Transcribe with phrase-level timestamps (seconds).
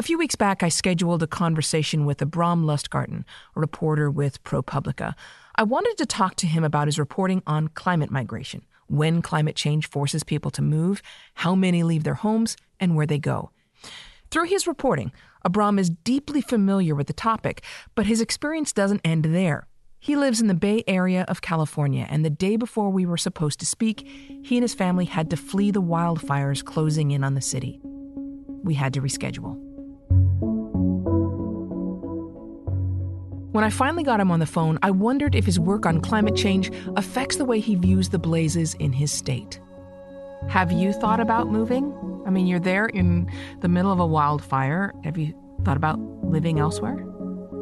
[0.00, 3.24] A few weeks back, I scheduled a conversation with Abrahm Lustgarten,
[3.56, 5.14] a reporter with ProPublica.
[5.56, 9.88] I wanted to talk to him about his reporting on climate migration, when climate change
[9.88, 11.02] forces people to move,
[11.34, 13.50] how many leave their homes, and where they go.
[14.30, 15.10] Through his reporting,
[15.44, 17.64] Abrahm is deeply familiar with the topic,
[17.96, 19.66] but his experience doesn't end there.
[19.98, 23.58] He lives in the Bay Area of California, and the day before we were supposed
[23.58, 24.06] to speak,
[24.44, 27.80] he and his family had to flee the wildfires closing in on the city.
[28.62, 29.67] We had to reschedule.
[33.52, 36.36] When I finally got him on the phone, I wondered if his work on climate
[36.36, 39.58] change affects the way he views the blazes in his state.
[40.48, 41.94] Have you thought about moving?
[42.26, 43.30] I mean, you're there in
[43.60, 44.92] the middle of a wildfire.
[45.02, 45.34] Have you
[45.64, 47.02] thought about living elsewhere?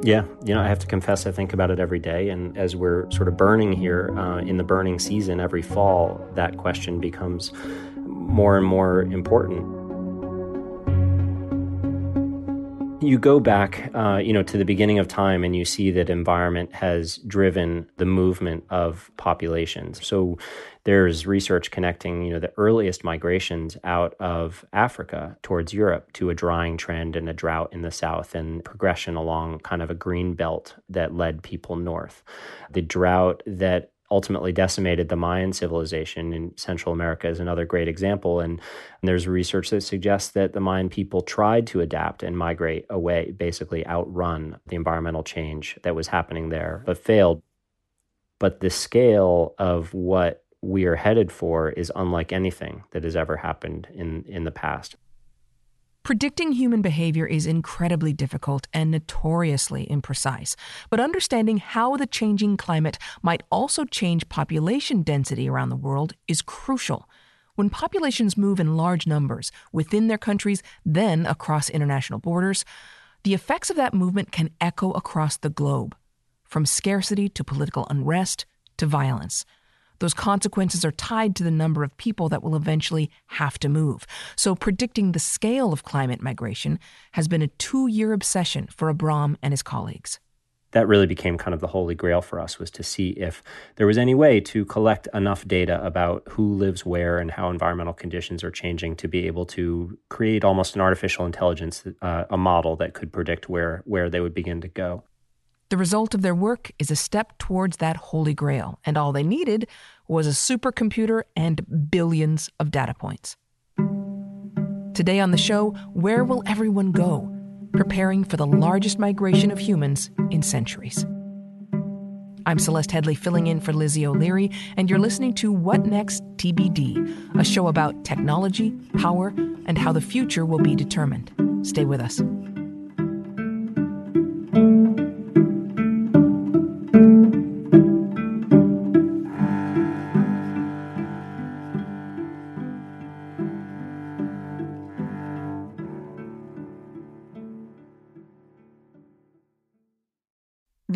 [0.03, 2.31] Yeah, you know, I have to confess, I think about it every day.
[2.31, 6.57] And as we're sort of burning here uh, in the burning season every fall, that
[6.57, 7.53] question becomes
[7.97, 9.76] more and more important.
[13.03, 16.11] You go back, uh, you know, to the beginning of time, and you see that
[16.11, 20.05] environment has driven the movement of populations.
[20.05, 20.39] So
[20.85, 26.35] there's research connecting, you know, the earliest migrations out of Africa towards Europe to a
[26.35, 30.35] drying trend and a drought in the south, and progression along kind of a green
[30.35, 32.25] belt that led people north.
[32.71, 38.41] The drought that ultimately decimated the Mayan civilization in Central America is another great example.
[38.41, 38.61] And,
[39.01, 43.33] and, there's research that suggests that the Mayan people tried to adapt and migrate away,
[43.33, 47.43] basically outrun the environmental change that was happening there, but failed.
[48.39, 53.37] But the scale of what we are headed for is unlike anything that has ever
[53.37, 54.97] happened in, in the past.
[56.07, 60.55] Predicting human behavior is incredibly difficult and notoriously imprecise,
[60.89, 66.43] but understanding how the changing climate might also change population density around the world is
[66.43, 67.09] crucial.
[67.57, 72.65] When populations move in large numbers within their countries, then across international borders,
[73.25, 75.97] the effects of that movement can echo across the globe,
[76.45, 79.45] from scarcity to political unrest to violence.
[79.99, 84.07] Those consequences are tied to the number of people that will eventually have to move.
[84.37, 86.79] So, predicting the scale of climate migration
[87.13, 90.21] has been a two year obsession for Abrahm and his colleagues.
[90.73, 93.43] That really became kind of the holy grail for us was to see if
[93.77, 97.95] there was any way to collect enough data about who lives where and how environmental
[97.95, 102.77] conditions are changing to be able to create almost an artificial intelligence, uh, a model
[102.77, 105.05] that could predict where, where they would begin to go.
[105.69, 109.25] The result of their work is a step towards that holy grail, and all they
[109.25, 109.67] needed
[110.07, 113.37] was a supercomputer and billions of data points.
[114.95, 117.33] Today on the show, where will everyone go?
[117.73, 121.05] Preparing for the largest migration of humans in centuries.
[122.47, 127.41] I'm Celeste Headlee filling in for Lizzie O'Leary, and you're listening to What Next TBD,
[127.41, 129.35] a show about technology, power,
[129.67, 131.33] and how the future will be determined.
[131.67, 132.23] Stay with us.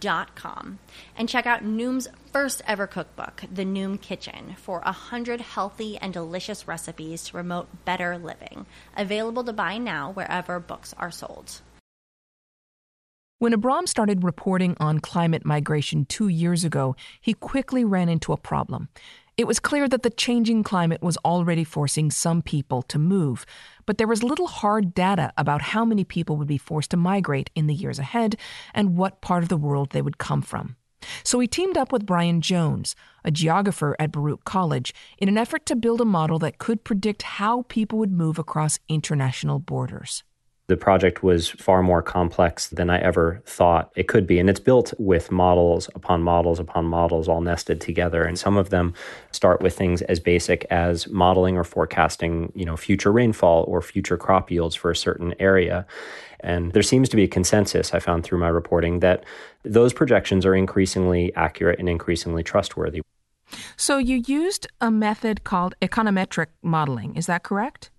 [0.00, 0.78] noom.com
[1.16, 6.68] and check out Noom's first ever cookbook, The Noom Kitchen, for 100 healthy and delicious
[6.68, 8.66] recipes to promote better living.
[8.96, 11.60] Available to buy now wherever books are sold.
[13.38, 18.38] When Abrahm started reporting on climate migration two years ago, he quickly ran into a
[18.38, 18.88] problem.
[19.36, 23.44] It was clear that the changing climate was already forcing some people to move,
[23.84, 27.50] but there was little hard data about how many people would be forced to migrate
[27.54, 28.36] in the years ahead
[28.72, 30.76] and what part of the world they would come from.
[31.22, 32.96] So he teamed up with Bryan Jones,
[33.26, 37.20] a geographer at Baruch College, in an effort to build a model that could predict
[37.22, 40.24] how people would move across international borders.
[40.68, 44.40] The project was far more complex than I ever thought it could be.
[44.40, 48.24] And it's built with models upon models upon models all nested together.
[48.24, 48.92] And some of them
[49.30, 54.16] start with things as basic as modeling or forecasting, you know, future rainfall or future
[54.16, 55.86] crop yields for a certain area.
[56.40, 59.24] And there seems to be a consensus I found through my reporting that
[59.62, 63.02] those projections are increasingly accurate and increasingly trustworthy.
[63.76, 67.14] So you used a method called econometric modeling.
[67.14, 67.90] Is that correct?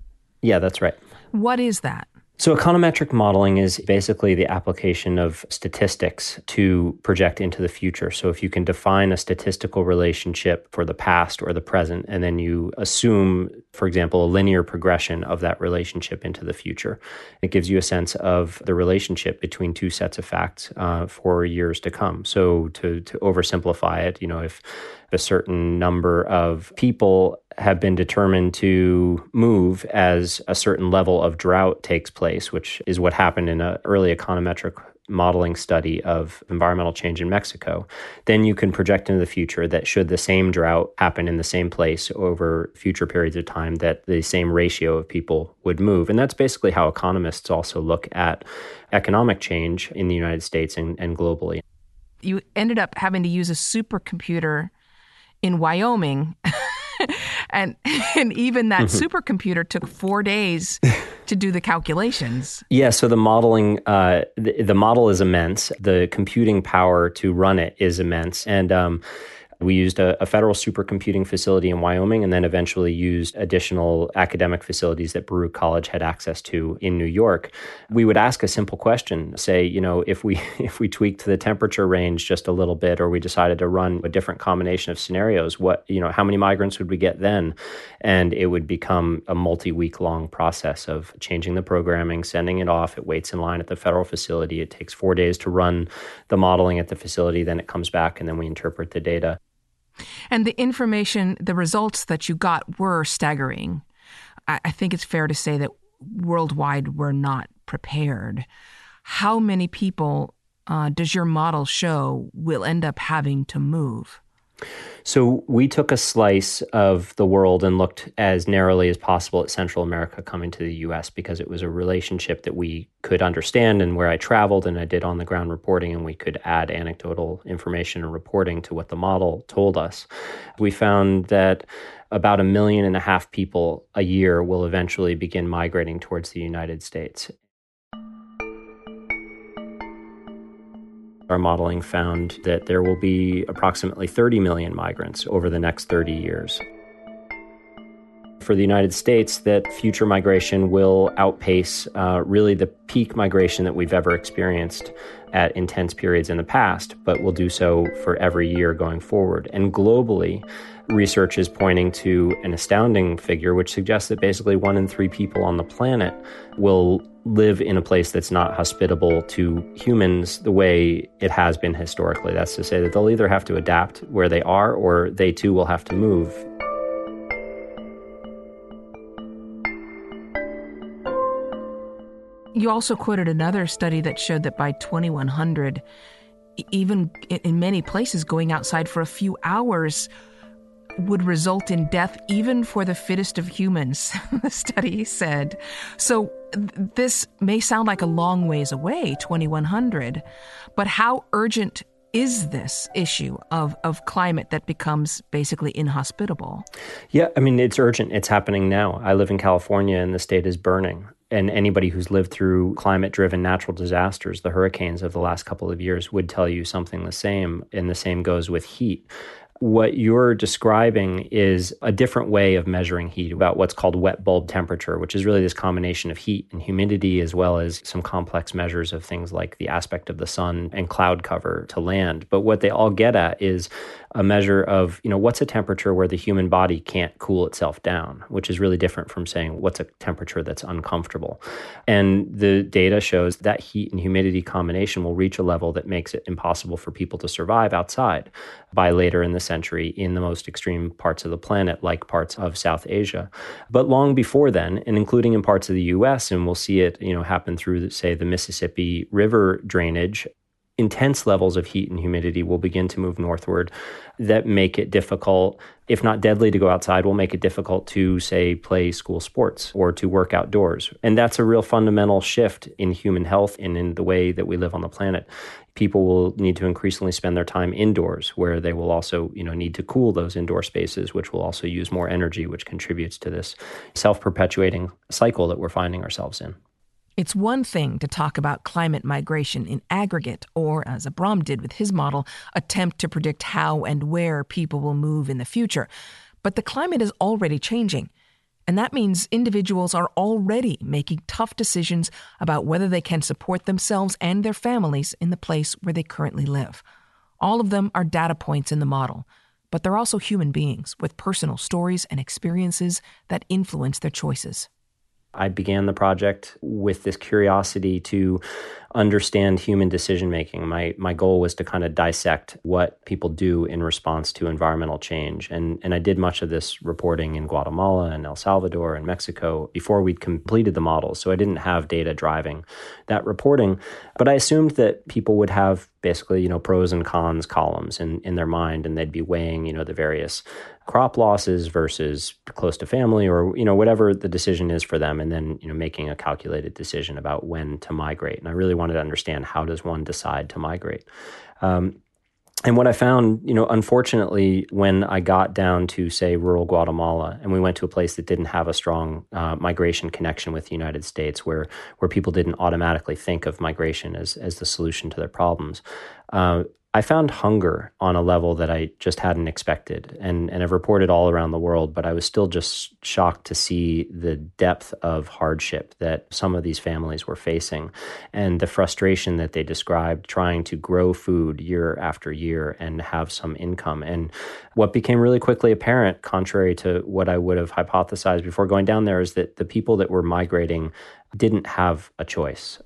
[0.41, 0.95] Yeah, that's right.
[1.31, 2.07] What is that?
[2.39, 8.11] So, econometric modeling is basically the application of statistics to project into the future.
[8.11, 12.23] So, if you can define a statistical relationship for the past or the present, and
[12.23, 16.99] then you assume, for example, a linear progression of that relationship into the future,
[17.41, 21.43] it gives you a sense of the relationship between two sets of facts uh, for
[21.43, 22.23] years to come.
[22.23, 24.61] So, to, to oversimplify it, you know, if
[25.11, 31.37] a certain number of people have been determined to move as a certain level of
[31.37, 34.73] drought takes place, which is what happened in an early econometric
[35.09, 37.87] modeling study of environmental change in Mexico,
[38.25, 41.43] then you can project into the future that should the same drought happen in the
[41.43, 46.09] same place over future periods of time, that the same ratio of people would move.
[46.09, 48.43] And that's basically how economists also look at
[48.91, 51.61] economic change in the United States and, and globally.
[52.21, 54.69] You ended up having to use a supercomputer
[55.41, 56.35] in Wyoming.
[57.49, 57.75] and
[58.15, 59.05] and even that mm-hmm.
[59.05, 60.79] supercomputer took four days
[61.27, 62.63] to do the calculations.
[62.69, 65.71] Yeah, so the modeling, uh, the, the, model is immense.
[65.79, 69.01] The computing power to run it is immense, and um,
[69.59, 74.63] we used a, a, federal supercomputing facility in Wyoming and then eventually used additional academic
[74.63, 77.51] facilities that Baruch College had access to in New York.
[77.89, 81.37] We would ask a simple question, say, you know, if we if we tweaked the
[81.37, 84.99] temperature range just a little bit or we decided to run a different combination of
[84.99, 87.55] scenarios, what, you know, how many migrants would we get then?
[88.01, 92.97] And it would become a multi-week long process of changing the programming, sending it off.
[92.97, 94.61] It waits in line at the federal facility.
[94.61, 95.87] It takes 4 days to run
[96.27, 99.39] the modeling at the facility, then it comes back and then we interpret the data.
[100.29, 103.81] And the information, the results that you got were staggering.
[104.47, 108.45] I, I think it's fair to say that worldwide we're not prepared.
[109.03, 110.33] How many people
[110.67, 114.21] uh, does your model show will end up having to move?
[115.03, 119.49] So we took a slice of the world and looked as narrowly as possible at
[119.49, 123.81] Central America coming to the US because it was a relationship that we could understand
[123.81, 126.71] and where I traveled and I did on the ground reporting and we could add
[126.71, 130.07] anecdotal information and reporting to what the model told us.
[130.59, 131.65] We found that
[132.11, 136.41] about a million and a half people a year will eventually begin migrating towards the
[136.41, 137.31] United States.
[141.29, 146.13] Our modeling found that there will be approximately 30 million migrants over the next 30
[146.13, 146.61] years.
[148.47, 153.75] For the United States, that future migration will outpace uh, really the peak migration that
[153.75, 154.93] we've ever experienced
[155.33, 159.49] at intense periods in the past, but will do so for every year going forward.
[159.51, 160.41] And globally,
[160.87, 165.43] research is pointing to an astounding figure, which suggests that basically one in three people
[165.43, 166.13] on the planet
[166.57, 171.73] will live in a place that's not hospitable to humans the way it has been
[171.73, 172.33] historically.
[172.33, 175.51] That's to say that they'll either have to adapt where they are or they too
[175.51, 176.33] will have to move.
[182.57, 185.83] You also quoted another study that showed that by 2100,
[186.71, 190.09] even in many places, going outside for a few hours
[190.97, 194.11] would result in death even for the fittest of humans,
[194.41, 195.55] the study said.
[195.97, 196.31] So
[196.95, 200.23] this may sound like a long ways away, 2100,
[200.75, 206.63] but how urgent is this issue of, of climate that becomes basically inhospitable?
[207.11, 208.13] Yeah, I mean, it's urgent.
[208.13, 208.99] It's happening now.
[209.03, 211.07] I live in California and the state is burning.
[211.29, 215.69] And anybody who's lived through climate driven natural disasters, the hurricanes of the last couple
[215.69, 217.65] of years, would tell you something the same.
[217.73, 219.05] And the same goes with heat
[219.59, 224.47] what you're describing is a different way of measuring heat about what's called wet bulb
[224.47, 228.53] temperature, which is really this combination of heat and humidity, as well as some complex
[228.53, 232.27] measures of things like the aspect of the sun and cloud cover to land.
[232.29, 233.69] But what they all get at is
[234.17, 237.81] a measure of, you know, what's a temperature where the human body can't cool itself
[237.83, 241.39] down, which is really different from saying what's a temperature that's uncomfortable.
[241.87, 246.15] And the data shows that heat and humidity combination will reach a level that makes
[246.15, 248.31] it impossible for people to survive outside
[248.73, 252.39] by later in the century in the most extreme parts of the planet, like parts
[252.39, 253.29] of South Asia.
[253.69, 256.99] But long before then, and including in parts of the US, and we'll see it,
[256.99, 260.27] you know, happen through, say, the Mississippi River drainage,
[260.77, 263.71] intense levels of heat and humidity will begin to move northward
[264.19, 268.19] that make it difficult, if not deadly, to go outside, will make it difficult to,
[268.19, 270.93] say, play school sports or to work outdoors.
[271.03, 274.57] And that's a real fundamental shift in human health and in the way that we
[274.57, 275.27] live on the planet.
[275.75, 279.53] People will need to increasingly spend their time indoors, where they will also, you know,
[279.53, 283.29] need to cool those indoor spaces, which will also use more energy, which contributes to
[283.29, 283.55] this
[283.93, 286.55] self-perpetuating cycle that we're finding ourselves in.
[287.17, 291.71] It's one thing to talk about climate migration in aggregate, or, as Abrahm did with
[291.71, 295.87] his model, attempt to predict how and where people will move in the future.
[296.43, 298.11] But the climate is already changing.
[298.67, 304.15] And that means individuals are already making tough decisions about whether they can support themselves
[304.21, 306.83] and their families in the place where they currently live.
[307.39, 309.27] All of them are data points in the model,
[309.71, 314.69] but they're also human beings with personal stories and experiences that influence their choices.
[315.37, 318.41] I began the project with this curiosity to
[318.97, 320.67] understand human decision making.
[320.67, 324.97] My my goal was to kind of dissect what people do in response to environmental
[324.97, 325.51] change.
[325.51, 329.69] And and I did much of this reporting in Guatemala and El Salvador and Mexico
[329.71, 331.19] before we'd completed the models.
[331.19, 332.65] So I didn't have data driving
[333.05, 333.79] that reporting,
[334.17, 338.19] but I assumed that people would have basically, you know, pros and cons columns in,
[338.21, 340.41] in their mind and they'd be weighing, you know, the various
[340.87, 345.19] crop losses versus close to family or you know whatever the decision is for them
[345.19, 348.73] and then you know making a calculated decision about when to migrate and i really
[348.73, 351.05] wanted to understand how does one decide to migrate?
[351.61, 352.01] Um,
[352.63, 357.39] and what I found, you know, unfortunately, when I got down to say rural Guatemala,
[357.43, 360.65] and we went to a place that didn't have a strong uh, migration connection with
[360.65, 361.67] the United States, where
[361.99, 365.83] where people didn't automatically think of migration as as the solution to their problems,
[366.33, 366.63] uh,
[366.97, 370.17] I found hunger on a level that I just hadn't expected.
[370.19, 373.53] And, and I've reported all around the world, but I was still just shocked to
[373.53, 377.91] see the depth of hardship that some of these families were facing
[378.33, 383.31] and the frustration that they described trying to grow food year after year and have
[383.31, 384.01] some income.
[384.01, 384.31] And
[384.73, 389.05] what became really quickly apparent, contrary to what I would have hypothesized before going down
[389.05, 390.91] there, is that the people that were migrating
[391.35, 392.81] didn't have a choice.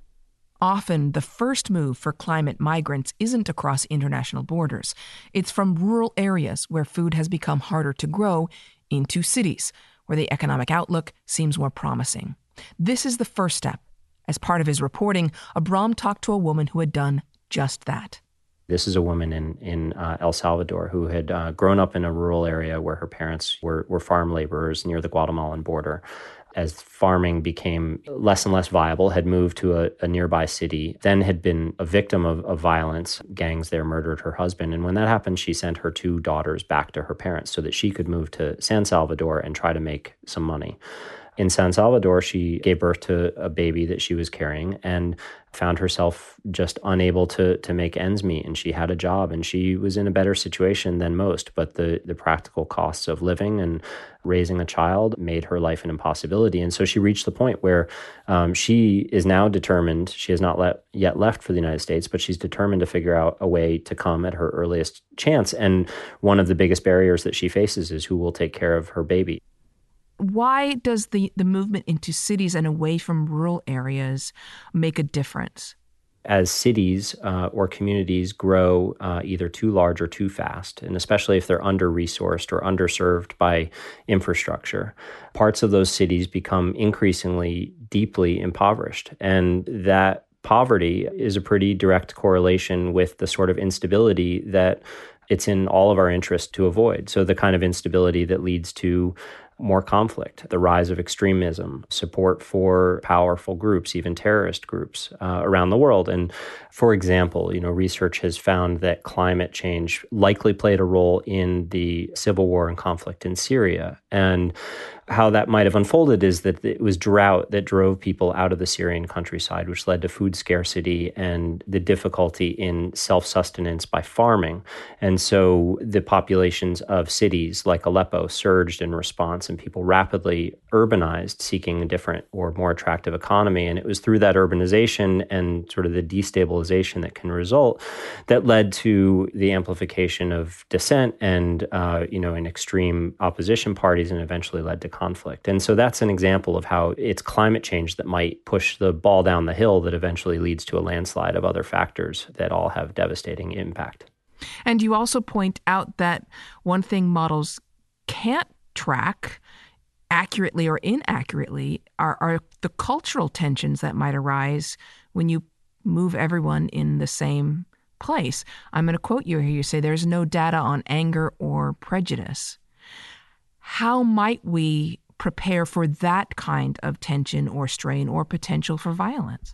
[0.61, 4.93] Often, the first move for climate migrants isn't across international borders.
[5.33, 8.47] It's from rural areas where food has become harder to grow
[8.91, 9.73] into cities,
[10.05, 12.35] where the economic outlook seems more promising.
[12.77, 13.79] This is the first step.
[14.27, 18.21] As part of his reporting, Abrahm talked to a woman who had done just that.
[18.67, 22.05] This is a woman in in uh, El Salvador who had uh, grown up in
[22.05, 26.01] a rural area where her parents were were farm laborers near the Guatemalan border
[26.55, 31.21] as farming became less and less viable, had moved to a, a nearby city, then
[31.21, 33.21] had been a victim of, of, violence.
[33.33, 34.73] Gangs there murdered her husband.
[34.73, 37.73] And when that happened, she sent her two daughters back to her parents so that
[37.73, 40.77] she could move to San Salvador and try to make some money.
[41.37, 45.15] In San Salvador, she gave birth to a baby that she was carrying and
[45.53, 48.45] found herself just unable to to make ends meet.
[48.45, 51.55] And she had a job and she was in a better situation than most.
[51.55, 53.81] But the the practical costs of living and
[54.25, 56.59] raising a child made her life an impossibility.
[56.59, 57.87] And so she reached the point where
[58.27, 62.07] um, she is now determined she has not let, yet left for the united states
[62.07, 65.53] but she's determined to figure out a way to come at her earliest chance.
[65.53, 68.89] And one of the biggest barriers that she faces is who will take care of
[68.89, 69.41] her baby
[70.21, 74.33] why does the, the movement into cities and away from rural areas
[74.71, 75.75] make a difference?
[76.25, 81.37] As cities uh, or communities grow uh, either too large or too fast, and especially
[81.37, 83.71] if they're under resourced or underserved by
[84.07, 84.93] infrastructure,
[85.33, 89.13] parts of those cities become increasingly deeply impoverished.
[89.19, 94.83] And that poverty is a pretty direct correlation with the sort of instability that
[95.29, 97.09] it's in all of our interest to avoid.
[97.09, 99.15] So, the kind of instability that leads to
[99.61, 105.69] more conflict, the rise of extremism, support for powerful groups, even terrorist groups uh, around
[105.69, 106.09] the world.
[106.09, 106.33] And
[106.71, 111.69] for example, you know, research has found that climate change likely played a role in
[111.69, 113.99] the civil war and conflict in Syria.
[114.11, 114.53] And
[115.11, 118.59] how that might have unfolded is that it was drought that drove people out of
[118.59, 124.01] the Syrian countryside, which led to food scarcity and the difficulty in self sustenance by
[124.01, 124.63] farming.
[125.01, 131.41] And so the populations of cities like Aleppo surged in response and people rapidly urbanized,
[131.41, 133.67] seeking a different or more attractive economy.
[133.67, 137.81] And it was through that urbanization and sort of the destabilization that can result
[138.27, 144.09] that led to the amplification of dissent and, uh, you know, in extreme opposition parties
[144.09, 145.47] and eventually led to conflict.
[145.47, 149.21] And so that's an example of how it's climate change that might push the ball
[149.21, 152.95] down the hill that eventually leads to a landslide of other factors that all have
[152.95, 154.05] devastating impact.
[154.65, 156.25] And you also point out that
[156.63, 157.59] one thing models
[158.07, 158.47] can't
[158.81, 159.39] track
[160.09, 164.75] accurately or inaccurately are, are the cultural tensions that might arise
[165.13, 165.43] when you
[165.83, 167.63] move everyone in the same
[167.99, 168.43] place.
[168.73, 169.49] I'm going to quote you here.
[169.49, 172.57] You say there's no data on anger or prejudice.
[173.59, 179.53] How might we prepare for that kind of tension or strain or potential for violence?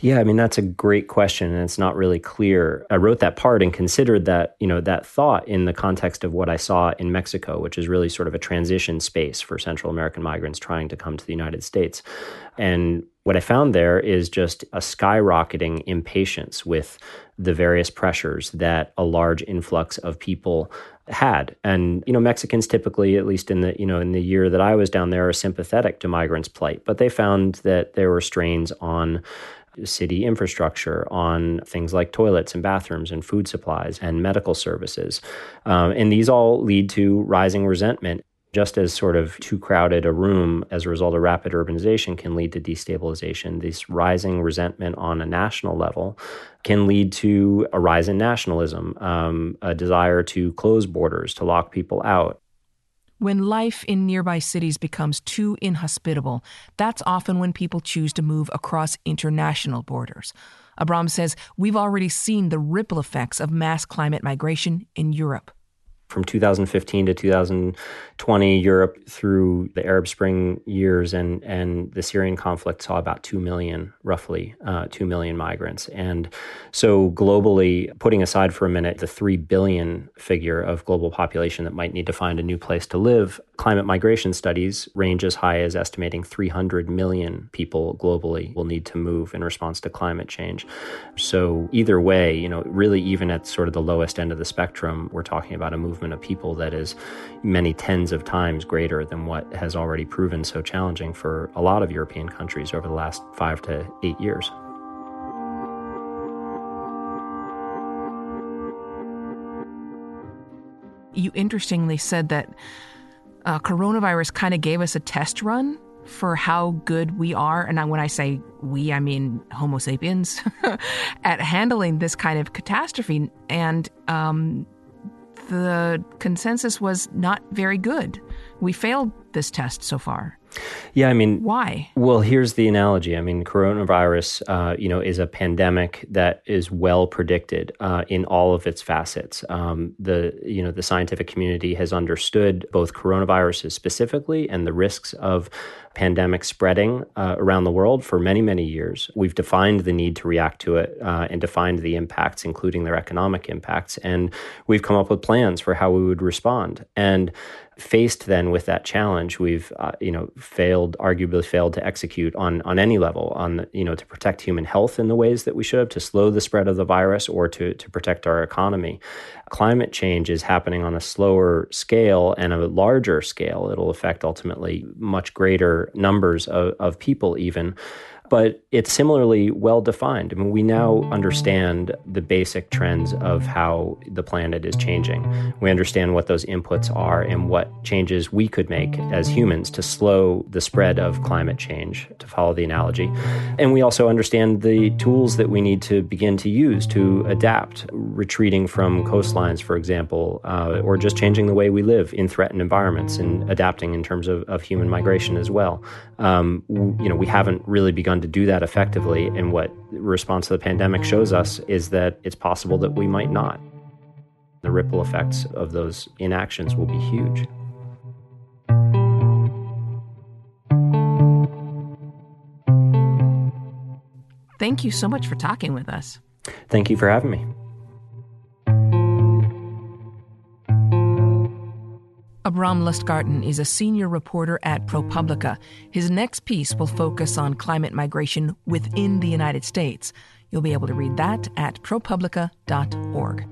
[0.00, 2.86] Yeah, I mean that's a great question and it's not really clear.
[2.90, 6.32] I wrote that part and considered that, you know, that thought in the context of
[6.32, 9.90] what I saw in Mexico, which is really sort of a transition space for Central
[9.90, 12.02] American migrants trying to come to the United States.
[12.58, 16.98] And what I found there is just a skyrocketing impatience with
[17.38, 20.70] the various pressures that a large influx of people
[21.08, 21.54] had.
[21.62, 24.60] And you know, Mexicans typically, at least in the you know in the year that
[24.60, 28.20] I was down there, are sympathetic to migrants' plight, but they found that there were
[28.20, 29.22] strains on
[29.84, 35.20] city infrastructure, on things like toilets and bathrooms and food supplies and medical services.
[35.66, 38.24] Um, and these all lead to rising resentment.
[38.52, 42.34] Just as sort of too crowded a room as a result of rapid urbanization can
[42.34, 46.18] lead to destabilization, this rising resentment on a national level
[46.62, 51.70] can lead to a rise in nationalism, um, a desire to close borders, to lock
[51.70, 52.40] people out.
[53.18, 56.44] When life in nearby cities becomes too inhospitable,
[56.76, 60.32] that's often when people choose to move across international borders.
[60.78, 65.50] Abrahm says we've already seen the ripple effects of mass climate migration in Europe
[66.08, 72.82] from 2015 to 2020, Europe through the Arab Spring years and and the Syrian conflict
[72.82, 75.88] saw about two million, roughly uh, two million migrants.
[75.88, 76.28] And
[76.70, 81.74] so globally, putting aside for a minute the three billion figure of global population that
[81.74, 85.60] might need to find a new place to live, climate migration studies range as high
[85.60, 90.66] as estimating 300 million people globally will need to move in response to climate change.
[91.16, 94.44] So either way, you know, really even at sort of the lowest end of the
[94.44, 96.94] spectrum, we're talking about a move movement of people that is
[97.42, 101.82] many tens of times greater than what has already proven so challenging for a lot
[101.82, 104.50] of European countries over the last five to eight years.
[111.14, 112.50] You interestingly said that
[113.46, 117.88] uh, coronavirus kind of gave us a test run for how good we are, and
[117.88, 120.40] when I say we, I mean Homo sapiens,
[121.24, 123.30] at handling this kind of catastrophe.
[123.48, 124.66] And um,
[125.48, 128.20] the consensus was not very good.
[128.60, 130.38] We failed this test so far.
[130.94, 131.90] Yeah, I mean, why?
[131.94, 133.16] Well, here's the analogy.
[133.16, 138.24] I mean, coronavirus, uh, you know, is a pandemic that is well predicted uh, in
[138.24, 139.44] all of its facets.
[139.48, 145.12] Um, the you know the scientific community has understood both coronaviruses specifically and the risks
[145.14, 145.50] of
[145.96, 149.10] pandemic spreading uh, around the world for many, many years.
[149.14, 152.96] We've defined the need to react to it uh, and defined the impacts, including their
[152.96, 153.96] economic impacts.
[153.98, 154.32] And
[154.66, 156.84] we've come up with plans for how we would respond.
[156.96, 157.32] And
[157.78, 162.62] faced then with that challenge, we've uh, you know failed, arguably failed to execute on
[162.62, 165.62] on any level on you know to protect human health in the ways that we
[165.62, 168.98] should have, to slow the spread of the virus, or to to protect our economy.
[169.50, 173.68] Climate change is happening on a slower scale and a larger scale.
[173.70, 177.74] It'll affect ultimately much greater numbers of, of people even
[178.28, 180.32] but it's similarly well defined.
[180.32, 185.54] I mean, we now understand the basic trends of how the planet is changing.
[185.60, 189.82] We understand what those inputs are and what changes we could make as humans to
[189.82, 193.10] slow the spread of climate change, to follow the analogy.
[193.58, 197.86] And we also understand the tools that we need to begin to use to adapt,
[197.92, 202.60] retreating from coastlines, for example, uh, or just changing the way we live in threatened
[202.60, 205.82] environments and adapting in terms of, of human migration as well.
[206.18, 209.26] Um, you know, we haven't really begun to do that effectively.
[209.26, 213.30] And what response to the pandemic shows us is that it's possible that we might
[213.30, 213.60] not.
[214.62, 217.46] The ripple effects of those inactions will be huge.
[224.58, 226.18] Thank you so much for talking with us.
[226.68, 227.44] Thank you for having me.
[232.46, 235.56] Abrahm Lustgarten is a senior reporter at ProPublica.
[235.90, 240.12] His next piece will focus on climate migration within the United States.
[240.52, 243.48] You'll be able to read that at propublica.org.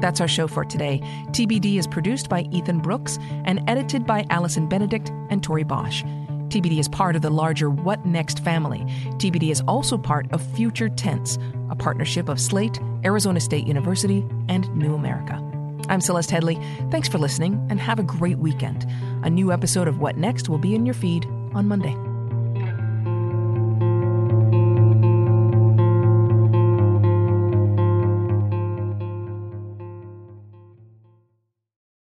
[0.00, 1.02] That's our show for today.
[1.32, 6.04] TBD is produced by Ethan Brooks and edited by Allison Benedict and Tori Bosch.
[6.48, 8.80] TBD is part of the larger What Next family.
[9.18, 11.38] TBD is also part of Future Tense,
[11.68, 15.55] a partnership of Slate, Arizona State University, and New America.
[15.88, 16.90] I'm Celeste Headlee.
[16.90, 18.86] Thanks for listening and have a great weekend.
[19.22, 21.96] A new episode of What Next will be in your feed on Monday.